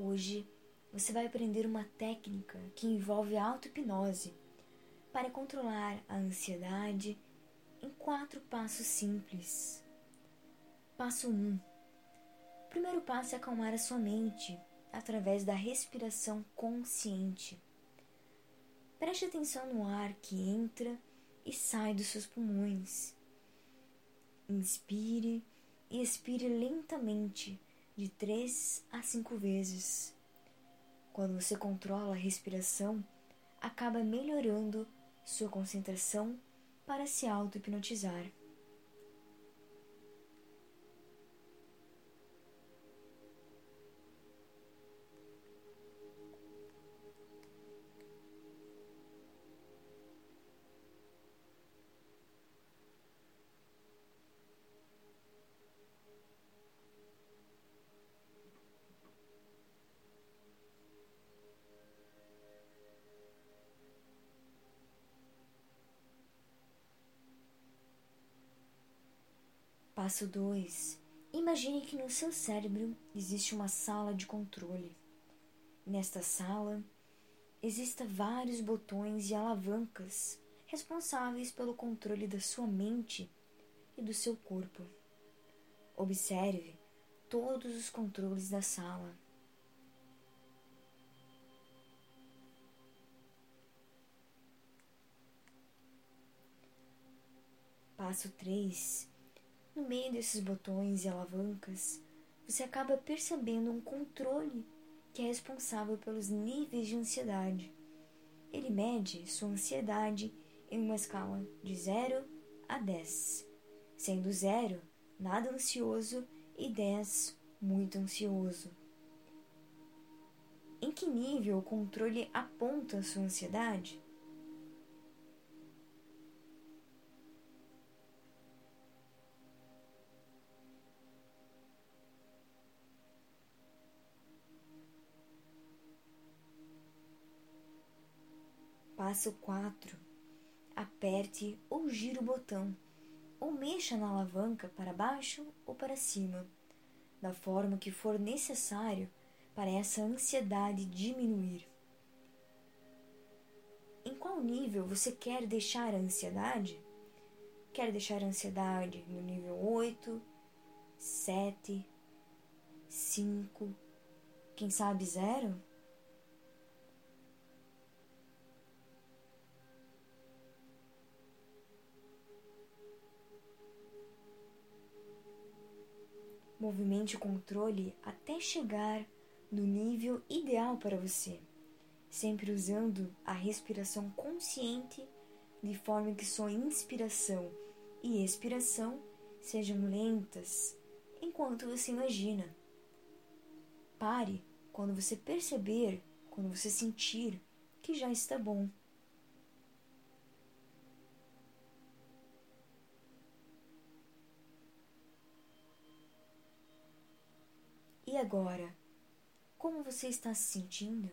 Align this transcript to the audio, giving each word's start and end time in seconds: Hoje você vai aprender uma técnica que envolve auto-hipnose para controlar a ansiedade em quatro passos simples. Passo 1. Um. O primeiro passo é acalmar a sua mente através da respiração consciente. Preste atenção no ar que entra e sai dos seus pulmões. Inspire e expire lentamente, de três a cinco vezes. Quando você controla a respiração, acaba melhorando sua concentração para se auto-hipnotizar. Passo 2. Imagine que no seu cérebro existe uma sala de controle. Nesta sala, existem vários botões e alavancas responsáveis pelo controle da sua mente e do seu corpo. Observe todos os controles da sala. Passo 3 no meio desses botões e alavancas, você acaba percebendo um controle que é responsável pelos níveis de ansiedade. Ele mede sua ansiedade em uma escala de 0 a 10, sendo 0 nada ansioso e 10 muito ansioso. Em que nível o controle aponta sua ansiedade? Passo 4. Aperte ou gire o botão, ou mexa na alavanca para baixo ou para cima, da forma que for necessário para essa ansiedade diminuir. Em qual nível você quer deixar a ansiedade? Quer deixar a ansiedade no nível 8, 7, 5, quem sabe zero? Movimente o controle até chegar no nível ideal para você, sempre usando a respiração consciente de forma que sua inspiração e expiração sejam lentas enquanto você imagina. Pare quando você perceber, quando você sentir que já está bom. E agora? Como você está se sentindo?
Hoje 0.00 0.48
você 0.92 1.12
vai 1.12 1.26
aprender 1.26 1.66
uma 1.66 1.82
técnica 1.98 2.56
que 2.76 2.86
envolve 2.86 3.36
auto-hipnose 3.36 4.32
para 5.12 5.28
controlar 5.28 6.00
a 6.08 6.14
ansiedade 6.14 7.18
em 7.82 7.90
quatro 7.90 8.40
passos 8.42 8.86
simples. 8.86 9.84
Passo 10.96 11.28
1. 11.28 11.32
Um. 11.32 11.60
O 12.66 12.68
primeiro 12.70 13.00
passo 13.00 13.34
é 13.34 13.38
acalmar 13.38 13.74
a 13.74 13.78
sua 13.78 13.98
mente 13.98 14.56
através 14.92 15.44
da 15.44 15.54
respiração 15.54 16.44
consciente. 16.54 17.60
Preste 19.00 19.24
atenção 19.24 19.66
no 19.74 19.84
ar 19.84 20.14
que 20.22 20.48
entra 20.48 20.96
e 21.44 21.52
sai 21.52 21.92
dos 21.92 22.06
seus 22.06 22.24
pulmões. 22.24 23.16
Inspire 24.48 25.44
e 25.90 26.00
expire 26.00 26.48
lentamente, 26.48 27.60
de 27.98 28.08
três 28.08 28.84
a 28.92 29.02
cinco 29.02 29.36
vezes. 29.36 30.14
Quando 31.12 31.34
você 31.34 31.56
controla 31.56 32.14
a 32.14 32.16
respiração, 32.16 33.04
acaba 33.60 34.04
melhorando 34.04 34.86
sua 35.24 35.48
concentração 35.48 36.38
para 36.86 37.06
se 37.06 37.26
auto-hipnotizar. 37.26 38.24
Passo 70.08 70.26
2. 70.26 70.98
Imagine 71.34 71.82
que 71.82 71.94
no 71.94 72.08
seu 72.08 72.32
cérebro 72.32 72.96
existe 73.14 73.54
uma 73.54 73.68
sala 73.68 74.14
de 74.14 74.24
controle. 74.24 74.96
Nesta 75.86 76.22
sala, 76.22 76.82
existem 77.62 78.06
vários 78.06 78.62
botões 78.62 79.28
e 79.28 79.34
alavancas 79.34 80.40
responsáveis 80.64 81.52
pelo 81.52 81.74
controle 81.74 82.26
da 82.26 82.40
sua 82.40 82.66
mente 82.66 83.30
e 83.98 84.02
do 84.02 84.14
seu 84.14 84.34
corpo. 84.34 84.82
Observe 85.94 86.74
todos 87.28 87.76
os 87.76 87.90
controles 87.90 88.48
da 88.48 88.62
sala. 88.62 89.14
Passo 97.94 98.30
3 98.30 99.07
no 99.78 99.86
meio 99.86 100.10
desses 100.10 100.40
botões 100.40 101.04
e 101.04 101.08
alavancas, 101.08 102.02
você 102.46 102.64
acaba 102.64 102.96
percebendo 102.96 103.70
um 103.70 103.80
controle 103.80 104.66
que 105.14 105.22
é 105.22 105.26
responsável 105.26 105.96
pelos 105.96 106.28
níveis 106.28 106.88
de 106.88 106.96
ansiedade. 106.96 107.72
Ele 108.52 108.70
mede 108.70 109.30
sua 109.30 109.50
ansiedade 109.50 110.34
em 110.68 110.80
uma 110.80 110.96
escala 110.96 111.46
de 111.62 111.76
0 111.76 112.24
a 112.68 112.78
10, 112.78 113.46
sendo 113.96 114.32
0 114.32 114.82
nada 115.18 115.50
ansioso 115.50 116.26
e 116.56 116.68
10 116.68 117.38
muito 117.62 117.98
ansioso. 117.98 118.70
Em 120.82 120.90
que 120.90 121.06
nível 121.06 121.58
o 121.58 121.62
controle 121.62 122.28
aponta 122.34 123.02
sua 123.02 123.22
ansiedade? 123.22 124.02
Passo 139.08 139.32
4. 139.40 139.96
Aperte 140.76 141.58
ou 141.70 141.88
gire 141.88 142.18
o 142.18 142.22
botão, 142.22 142.76
ou 143.40 143.50
mexa 143.50 143.96
na 143.96 144.06
alavanca 144.06 144.68
para 144.76 144.92
baixo 144.92 145.46
ou 145.64 145.74
para 145.74 145.96
cima, 145.96 146.46
da 147.18 147.32
forma 147.32 147.78
que 147.78 147.90
for 147.90 148.18
necessário 148.18 149.08
para 149.54 149.70
essa 149.70 150.02
ansiedade 150.02 150.84
diminuir. 150.84 151.66
Em 154.04 154.14
qual 154.14 154.42
nível 154.42 154.86
você 154.86 155.10
quer 155.10 155.46
deixar 155.46 155.94
a 155.94 155.98
ansiedade? 155.98 156.78
Quer 157.72 157.90
deixar 157.90 158.22
a 158.22 158.26
ansiedade 158.26 159.02
no 159.08 159.22
nível 159.22 159.58
8, 159.58 160.20
7, 160.98 161.82
5, 162.90 163.74
quem 164.54 164.68
sabe 164.68 165.06
zero? 165.06 165.58
Movimente 176.58 177.16
o 177.16 177.20
controle 177.20 177.94
até 178.02 178.40
chegar 178.40 179.06
no 179.50 179.62
nível 179.62 180.20
ideal 180.28 180.76
para 180.76 180.96
você, 180.96 181.40
sempre 182.10 182.50
usando 182.50 183.14
a 183.24 183.32
respiração 183.32 184.10
consciente 184.10 185.08
de 185.62 185.76
forma 185.76 186.14
que 186.14 186.24
sua 186.24 186.50
inspiração 186.50 187.50
e 188.02 188.24
expiração 188.24 189.00
sejam 189.40 189.88
lentas 189.88 190.76
enquanto 191.22 191.66
você 191.66 191.90
imagina. 191.90 192.44
Pare 193.98 194.44
quando 194.72 194.94
você 194.94 195.16
perceber, 195.16 196.02
quando 196.30 196.54
você 196.54 196.70
sentir 196.70 197.40
que 197.82 197.94
já 197.94 198.10
está 198.10 198.38
bom. 198.38 198.68
E 208.18 208.20
agora? 208.20 208.76
Como 209.56 209.84
você 209.84 210.08
está 210.08 210.34
se 210.34 210.42
sentindo? 210.42 211.08